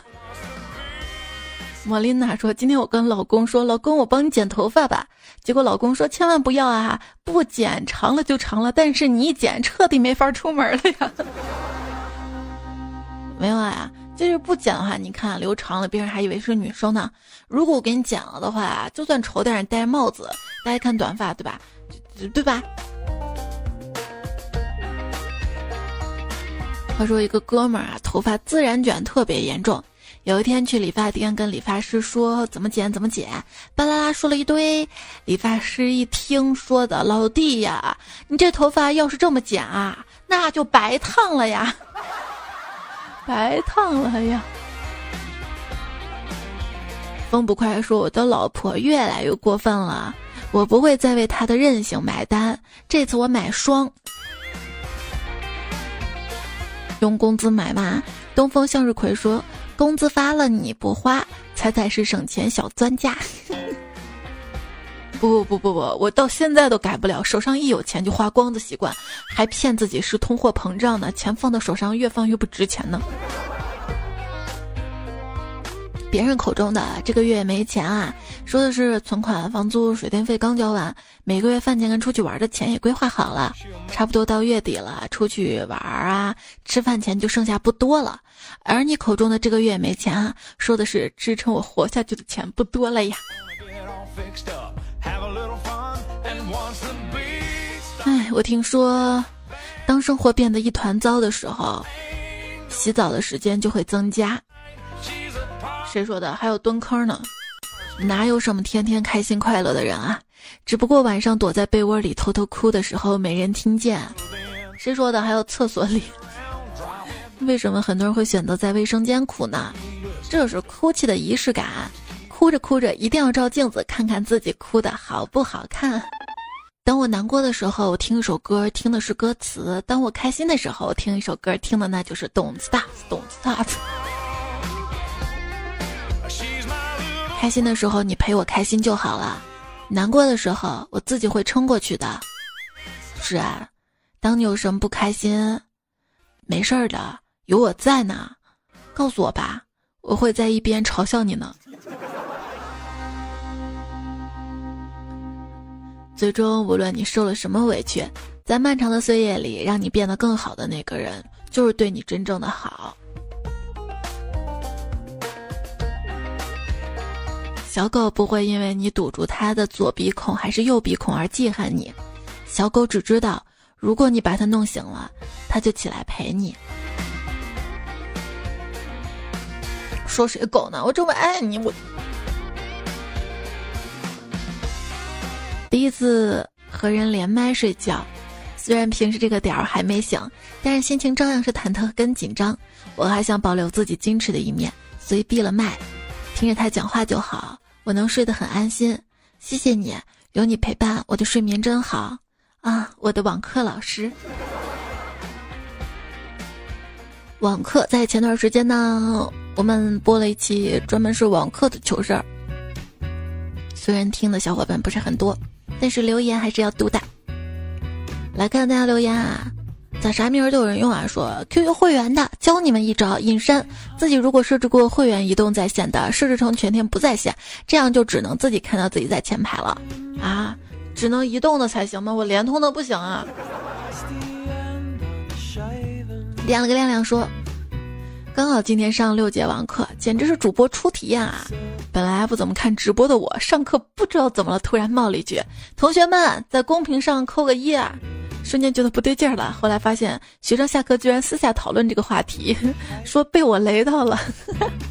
[1.84, 5.06] 莫琳娜说：“今天我跟老公说，老公我帮你剪头发吧。”
[5.42, 11.10] 结果老公说：“千万不要啊，不剪长了就长了，但是你一剪彻底没法出门了呀。
[13.40, 13.90] ”没有啊。
[14.16, 17.10] 就是不剪的话，你看留长了，别人还以为是女生呢。
[17.48, 20.28] 如果我给你剪了的话，就算丑点，戴帽子，
[20.62, 21.58] 大家看短发，对吧？
[22.34, 22.62] 对吧？
[26.98, 29.82] 话说一个哥们儿啊，头发自然卷特别严重。
[30.24, 33.28] 有一天去理发店跟理发师说怎么剪怎么剪，
[33.74, 34.86] 巴拉拉说了一堆。
[35.24, 37.96] 理发师一听说的，老弟呀，
[38.28, 41.74] 你这头发要是这么剪啊，那就白烫了呀。
[43.26, 44.42] 白烫了呀！
[47.30, 50.14] 风不快说：“我的老婆越来越过分了，
[50.50, 52.58] 我不会再为她的任性买单。
[52.88, 53.90] 这次我买双，
[57.00, 58.02] 用工资买嘛。”
[58.34, 59.44] 东风向日葵说
[59.80, 63.16] ：“工资发了你不花，彩彩是省钱小专家。
[65.18, 68.94] ”不不不不不，我到现在都改不了手上一有钱就花光的习惯，
[69.34, 73.00] 还骗自己是通货膨胀呢，钱放到手上越放越不值钱呢。
[76.10, 78.14] 别人口中的这个月没钱啊，
[78.44, 83.54] 说的是存款、房租、水电费刚交完，每个月饭钱跟出去玩的钱也规划好了，
[83.90, 88.20] 差不多到月底了，出去玩啊、吃饭钱就剩下不多了。
[88.70, 93.16] 而你口中的这个月没钱啊，说的是支撑我活下去的钱不多了呀。
[98.04, 99.22] 哎，我听说，
[99.86, 101.84] 当生活变得一团糟的时候，
[102.68, 104.40] 洗澡的时间就会增加。
[105.84, 106.32] 谁说的？
[106.36, 107.20] 还有蹲坑呢？
[107.98, 110.20] 哪有什么天天开心快乐的人啊？
[110.64, 114.00] 只不过晚上躲在被窝里偷偷哭的时候没人听见。
[114.78, 115.20] 谁说的？
[115.20, 116.02] 还有厕所里？
[117.42, 119.72] 为什么很多人会选择在卫生间哭呢？
[120.28, 121.90] 这是哭泣的仪式感。
[122.28, 126.02] 哭着哭着，一定要照镜子看看自己哭的好不好看。
[126.84, 133.66] 当我难过的时候，听一首歌，听的是歌词；当我开心的时候，听一首歌，听的那就是《Don't Stop》，Don't Stop。
[137.38, 139.36] 开心的时候，你陪我开心就好了；
[139.88, 142.20] 难过的时候，我自己会撑过去的。
[143.22, 143.68] 是啊，
[144.18, 145.60] 当你有什么不开心，
[146.46, 147.18] 没事儿的，
[147.50, 148.30] 有我在呢，
[148.94, 149.60] 告诉我吧，
[150.02, 151.52] 我会在一边嘲笑你呢。
[156.14, 158.08] 最终，无论你受了什么委屈，
[158.44, 162.96] 在漫长的岁月里，让你变得更好的那个人，就是对你真正的好。
[167.68, 171.92] 小狗不会因为你堵住它的左鼻孔还是右鼻孔而记恨你，
[172.46, 173.44] 小狗只知道，
[173.76, 175.10] 如果你把它弄醒了，
[175.48, 176.54] 它就起来陪你。
[180.10, 180.84] 说谁狗呢？
[180.84, 181.72] 我这么爱你，我。
[185.70, 188.04] 第一次和人连麦睡觉，
[188.56, 190.20] 虽然平时这个点儿还没醒，
[190.62, 192.58] 但是心情照样是忐忑跟紧张。
[192.96, 195.78] 我还想保留自己矜持的一面，所以闭了麦，
[196.34, 198.98] 听着他讲话就好，我能睡得很安心。
[199.38, 199.96] 谢谢你，
[200.32, 202.18] 有你陪伴，我的睡眠真好
[202.60, 202.90] 啊！
[202.98, 204.10] 我的网课老师，
[207.40, 209.26] 网课在前段时间呢，
[209.56, 212.22] 我们播了一期专门是网课的糗事儿。
[213.74, 215.34] 虽然听的小伙伴不是很多，
[215.80, 217.00] 但是留言还是要读的。
[218.34, 219.50] 来看大家留言啊。
[220.02, 221.04] 咋啥名儿都有人用啊？
[221.06, 223.66] 说 QQ 会员的教你们一招隐身，
[223.98, 227.34] 自己如果设置过会员移动在线的，设置成全天不在线，
[227.66, 229.78] 这样就只能自己看到自己在前排了
[230.22, 230.56] 啊！
[230.94, 232.14] 只能移动的才行吗？
[232.14, 233.26] 我联通的不行啊！
[236.50, 237.28] 点了个亮亮说，
[238.34, 241.46] 刚好今天上六节网课，简直是主播初体验啊！
[241.92, 245.40] 本来不怎么看直播的我，上课不知道怎么了，突然冒了一句
[245.78, 247.94] ：“同学们在公屏上扣个一啊！”
[248.42, 252.56] 瞬间觉得不对劲儿了，后来发现学生下课居然私下讨论这个话题，
[253.06, 254.18] 说被我雷到了。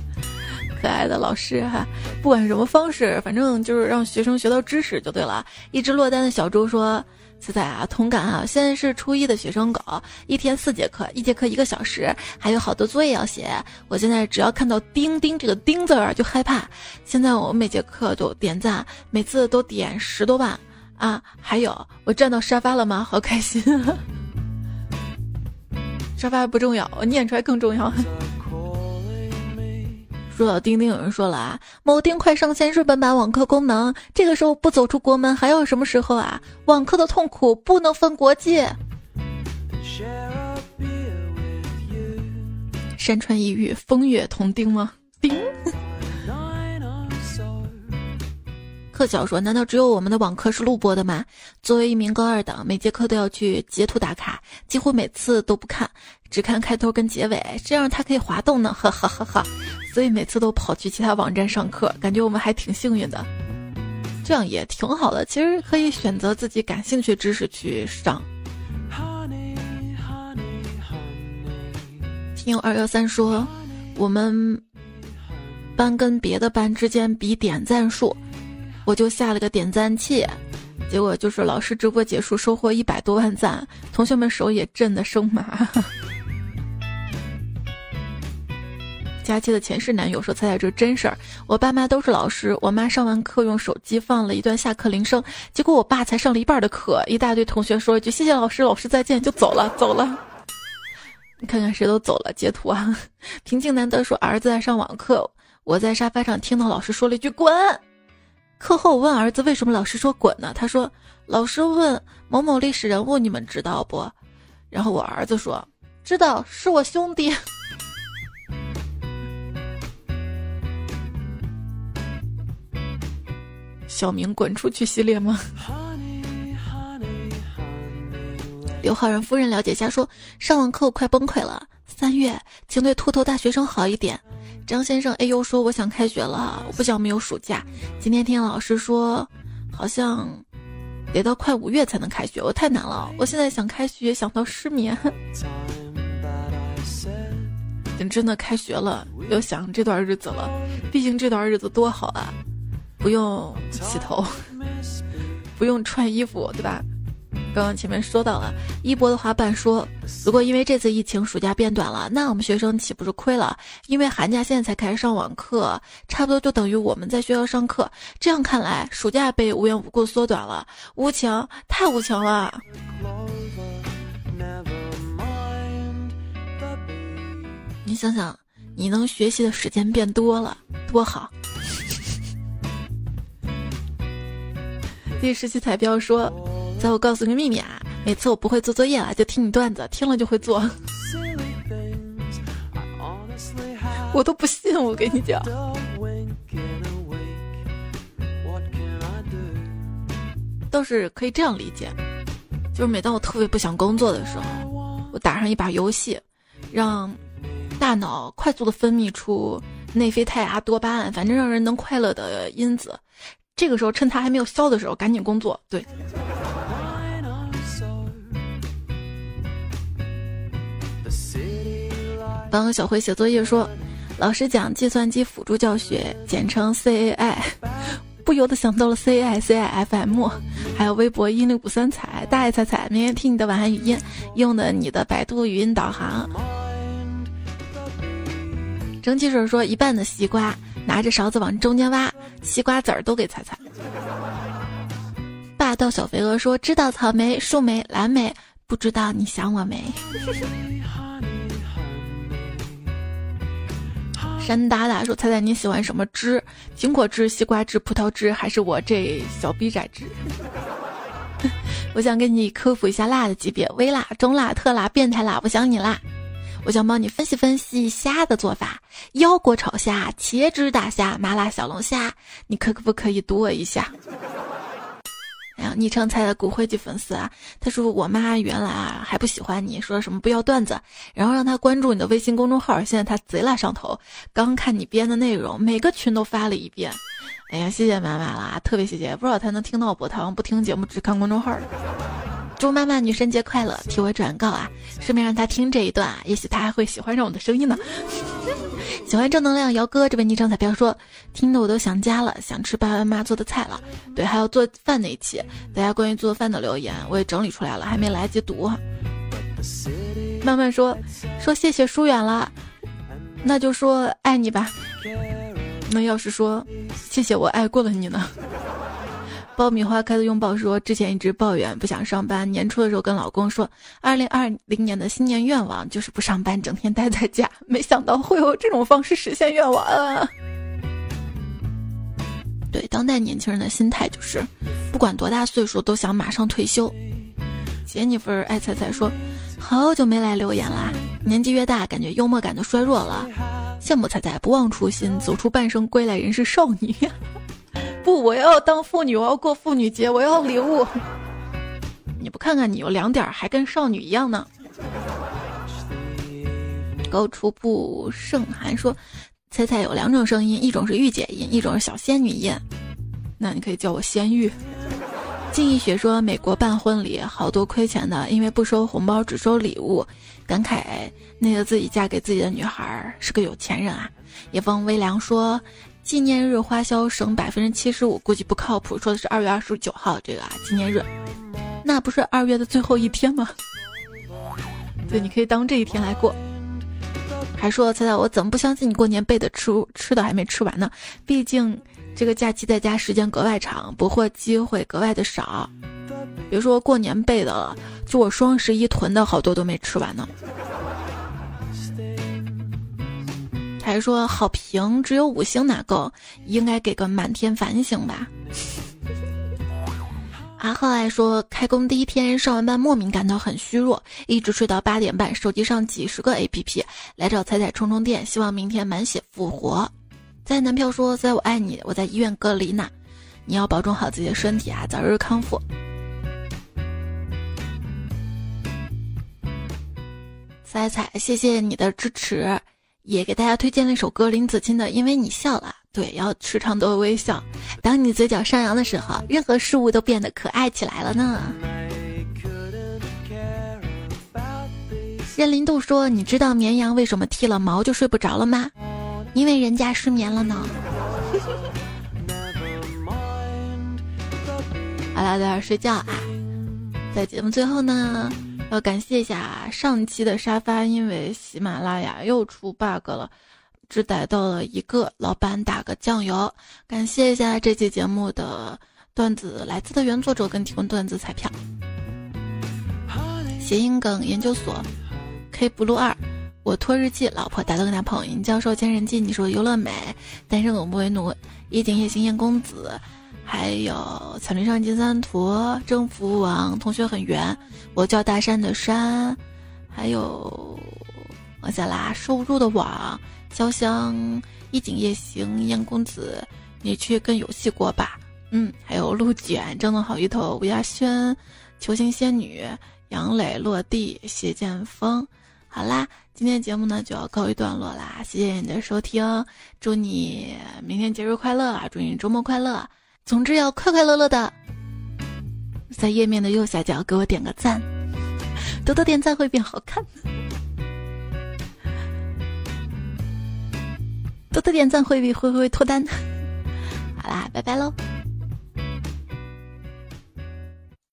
[0.82, 1.86] 可爱的老师哈，
[2.22, 5.46] 不管什么方式，反正就是让学生学到知识就对了。
[5.72, 7.04] 一只落单的小猪说
[7.40, 8.46] ：“仔仔啊，同感啊！
[8.46, 9.82] 现在是初一的学生狗，
[10.28, 13.50] 一天四节课，一节课一个小时，还有好多作业要写。
[13.88, 16.68] 我现在只要看到钉钉这个钉字儿就害怕。
[17.06, 20.60] 现在我每节课都点赞，每次都点十多万。”
[21.00, 23.08] 啊，还有我站到沙发了吗？
[23.10, 23.64] 好开心！
[26.18, 27.90] 沙发不重要，我念出来更重要。
[30.40, 36.42] 说到钉钉，有人说了啊，某钉快上线日本版网课功能，这个时候不走出国门还要什么时候啊？
[36.64, 38.74] 网课的痛苦不能分国界。
[42.98, 44.94] 山川异域，风月同钉吗？
[45.20, 45.36] 钉。
[49.00, 51.24] 课小说，难道只有我们的网课是录播的吗？
[51.64, 55.90] 作为一名高二党，每节课都要去截图打卡，几乎每次都不看，
[56.30, 59.42] 只看开头跟结尾，这样它可以滑动呢，哈哈哈哈！
[59.94, 63.26] 所以每次都跑去其他网站上课，感觉我们还挺幸运的，
[64.26, 65.24] 这样也挺好的。
[65.24, 68.22] 其实可以选择自己感兴趣知识去上。
[72.36, 73.48] 听友二幺三说，
[73.96, 74.62] 我们
[75.78, 78.14] 班跟别的班之间比点赞数。
[78.90, 80.26] 我就下了个点赞器，
[80.90, 85.70] 结果就是老师直播结束收获一百多万赞，同学们手也震得生麻。
[89.24, 91.16] 佳期的前世男友说：“猜猜这是真事儿？
[91.46, 95.24] 我爸妈都是老师，我妈上完课用手机放了一段下课铃声，
[95.54, 100.18] 结果我爸才上了一半的课，一大堆同学说一句谢谢老师，老师再见就走了，走了。
[101.40, 102.98] 你看看谁都走了，截图啊！
[103.46, 105.30] 平静难得说儿子在上网课，
[105.64, 107.54] 我在沙发上听到老师说了一句滚。”
[108.60, 110.52] 课后我问儿子为什么老师说滚呢？
[110.54, 110.92] 他说
[111.26, 114.06] ：“老师问某某历史人物，你们知道不？”
[114.70, 115.66] 然后我儿子说
[116.04, 117.34] ：“知道，是我兄弟。
[123.88, 125.40] ”小明滚出去系列吗？
[128.82, 130.08] 刘浩然夫人了解下说
[130.38, 131.66] ：“上完课快崩溃了。
[131.86, 132.38] 三月，
[132.68, 134.20] 请对秃头大学生好一点。”
[134.70, 137.66] 张先生，哎呦，说我想开学了，我不想没有暑假。
[138.00, 139.28] 今天听老师说，
[139.72, 140.30] 好像
[141.12, 143.10] 得到快五月才能开学，我太难了。
[143.18, 144.96] 我现在想开学，想到失眠。
[147.98, 150.48] 等真的开学了，又想这段日子了。
[150.92, 152.32] 毕竟这段日子多好啊，
[153.00, 154.24] 不用洗头，
[155.58, 156.80] 不用穿衣服，对吧？
[157.32, 158.54] 刚刚前面说到了，
[158.84, 159.88] 一博的滑板说，
[160.24, 163.58] 如果因为这次疫情暑假变短了，那我们学生岂不是亏了？
[163.88, 167.92] 因为寒假现在才开始上网课，差不多就等于我们在学校上课。
[168.20, 170.66] 这样看来，暑假被无缘无故缩短了，
[170.96, 172.60] 无情，太无情了。
[177.84, 178.38] 你想想，
[178.76, 180.58] 你能学习的时间变多了，
[180.92, 181.30] 多好。
[185.20, 186.32] 第十期彩票说。
[186.80, 187.82] 再我告诉你个秘密啊！
[188.06, 190.64] 每次我不会做作业了，就听你段子，听了就会做。
[194.14, 195.42] 我都不信，我跟你讲。
[200.72, 201.92] 倒是可以这样理解，
[202.74, 204.44] 就是每当我特别不想工作的时候，
[205.12, 206.18] 我打上一把游戏，
[206.72, 207.14] 让
[207.78, 209.62] 大脑快速的分泌出
[209.94, 212.98] 内啡肽啊、多巴胺，反正让人能快乐的因子。
[213.56, 215.60] 这个时候趁它还没有消的时候，赶紧工作。
[215.68, 215.86] 对。
[222.52, 223.70] 帮小辉写作业说，
[224.18, 227.36] 老师讲计算机辅助教学，简称 CAI，
[228.26, 230.32] 不由得想到了 CAI CIFM，
[230.78, 233.98] 还有微博一零五三彩大爱彩彩，每天听你的晚安语音，
[234.36, 236.30] 用的你的百度语音导航。
[239.02, 243.58] 蒸汽水说一半的西瓜，拿着勺子往中间挖，西瓜籽儿都给踩踩。
[245.58, 248.34] 霸道小肥鹅说知道草莓、树莓、蓝莓，
[248.68, 249.84] 不知道你想我没？
[254.50, 256.44] 山达达说猜猜你喜欢什么汁？
[256.76, 260.06] 苹果汁、西瓜汁、葡萄汁，还是我这小逼崽汁？
[261.94, 265.40] 我想跟你科普一下辣的级别：微辣、中辣、特辣、变态辣。
[265.44, 266.02] 我想你啦！
[266.66, 268.82] 我想帮你分析分析虾的做法：
[269.12, 272.12] 腰果炒虾、茄汁大虾、麻辣小龙虾。
[272.48, 273.94] 你可不可以读我一下？
[275.60, 277.30] 哎呀，昵称猜的骨灰级粉丝啊，
[277.60, 280.80] 他说我妈原来啊还不喜欢你，说什么不要段子，
[281.14, 284.00] 然后让他关注你的微信公众号，现在他贼拉上头，
[284.32, 286.90] 刚看你编的内容，每个群都发了一遍。
[287.52, 290.08] 哎呀，谢谢妈妈啦，特别谢谢，不知道他能听到不？
[290.08, 291.58] 他好像不听节目，只看公众号。
[292.60, 293.80] 祝妈妈女神节快乐！
[293.88, 297.78] 替我转告啊，顺便让她听这一段啊，也许她还会喜欢上我的声音呢。
[299.08, 300.96] 喜欢正能量，姚哥这位昵称彩票说，
[301.34, 303.82] 听得我都想家了，想吃爸爸妈妈做的菜了。
[304.14, 305.42] 对，还有做饭那一期，
[305.74, 308.70] 大家关于做饭的留言我也整理出来了，还没来得及读。
[310.44, 310.98] 慢慢说，
[311.40, 312.52] 说谢谢疏远了，
[313.42, 314.70] 那就说爱你吧。
[315.92, 316.64] 那要是说
[317.10, 318.28] 谢谢我爱过了你呢？
[319.60, 327.52] 爆米花开的拥抱说：“之前一直抱怨不想上班，年初的时候跟老公说，二零二零年的新年愿望就是不上班，整天待在家。
[327.68, 330.26] 没想到会有这种方式实现愿望啊！
[332.72, 334.42] 对，当代年轻人的心态就是，
[334.94, 336.90] 不管多大岁数都想马上退休。”
[337.86, 339.12] 杰尼弗爱彩彩说
[339.60, 340.90] ：“好久没来留言啦，
[341.26, 343.28] 年纪越大，感觉幽默感就衰弱了。
[343.82, 346.96] 羡慕彩彩不忘初心，走出半生归来仍是少女。”
[348.10, 350.84] 不，我要当妇女，我要过妇女节，我要礼物。
[352.20, 354.48] 你不看看你有两点，还跟少女一样呢。
[357.12, 358.96] 高处不胜寒说，
[359.52, 362.52] 猜猜有两种声音，一种是御姐音，一种是小仙女音。
[363.38, 364.52] 那你可以叫我仙玉。
[365.52, 370.04] 静一雪说，美国办婚礼好多亏钱的，因为不收红包，只收礼物，
[370.48, 370.84] 感慨
[371.38, 374.10] 那个自己嫁给自己的女孩是个有钱人啊。
[374.50, 375.62] 野风微凉说。
[376.10, 378.98] 纪念日花销省百分之七十五，估计不靠谱。
[378.98, 381.06] 说的是二月二十九号这个啊，纪念日，
[381.84, 383.48] 那不是二月的最后一天吗？
[385.08, 386.34] 对，你可以当这一天来过。
[387.56, 390.90] 还说猜猜我怎么不相信你过年备的吃吃的还没吃完呢？
[391.28, 391.80] 毕竟
[392.16, 395.70] 这个假期在家时间格外长，补货机会格外的少。
[396.50, 397.76] 别说过年备的了，
[398.08, 400.28] 就我双十一囤的好多都没吃完呢。
[403.90, 406.12] 还说好评只有五星哪够？
[406.46, 408.28] 应该给个满天繁星吧。
[410.60, 416.84] 阿浩爱说，开工第一天上完班莫名感到很虚弱，一直睡到八点半，手机上几十个 APP
[417.16, 419.92] 来找彩彩充充电，希望明天满血复活。
[420.46, 422.88] 在男票说，在我爱你，我在医院隔离呢，
[423.46, 425.60] 你要保重好自己的身体啊，早日康复。
[430.64, 432.60] 彩彩，谢谢你的支持。
[433.10, 435.74] 也给大家推荐了一首歌，林子清的《因为你笑了》。
[435.92, 437.44] 对，要时常多微笑。
[437.82, 441.42] 当你嘴角上扬的时候，任何事物都变得可爱起来了呢。
[445.36, 448.70] 任林度说：“你知道绵羊为什么剃了毛就睡不着了吗？
[449.34, 450.56] 因为人家失眠了呢。
[455.16, 456.06] ”好了，早点睡觉啊。
[457.16, 458.32] 在节目最后呢。
[458.72, 463.30] 要感谢一下上期的沙发，因为喜马拉雅又出 bug 了，
[463.90, 466.54] 只逮到了一个老板打个酱油。
[466.88, 468.80] 感谢一下这期节目的
[469.16, 471.50] 段子来自的原作者跟提供段子彩票。
[473.60, 474.84] 谐音梗研究所
[475.52, 476.16] ，K blue 二，
[476.64, 479.92] 我拖日记，老婆打豆跟男朋友，尹教授千人记，你说优乐美，
[480.48, 481.34] 单身狗不为奴，
[481.70, 483.00] 夜景夜行燕公子。
[483.52, 485.52] 还有彩铃上金三图，
[485.88, 487.58] 征服王同学很圆，
[487.96, 489.36] 我叫大山的山，
[489.90, 490.80] 还有
[491.62, 493.20] 往下拉收入的网，
[493.52, 494.40] 潇湘
[494.70, 496.48] 一景夜行燕公子，
[496.84, 498.20] 你去跟游戏过吧，
[498.52, 501.36] 嗯，还有陆卷争得好一头吴亚轩，
[501.80, 502.64] 球形仙女
[503.08, 505.28] 杨磊落地谢剑锋，
[505.68, 509.44] 好啦，今天节目呢就要告一段落啦，谢谢你的收听，
[509.82, 512.88] 祝你明天节日快乐啊，祝你周末快乐。
[513.30, 514.52] 总之要快快乐乐的，
[515.92, 517.80] 在页面的右下角给我点个赞，
[518.84, 520.04] 多多点赞会变好看，
[524.52, 526.04] 多多点赞会比会会脱单。
[527.22, 527.94] 好啦，拜拜喽。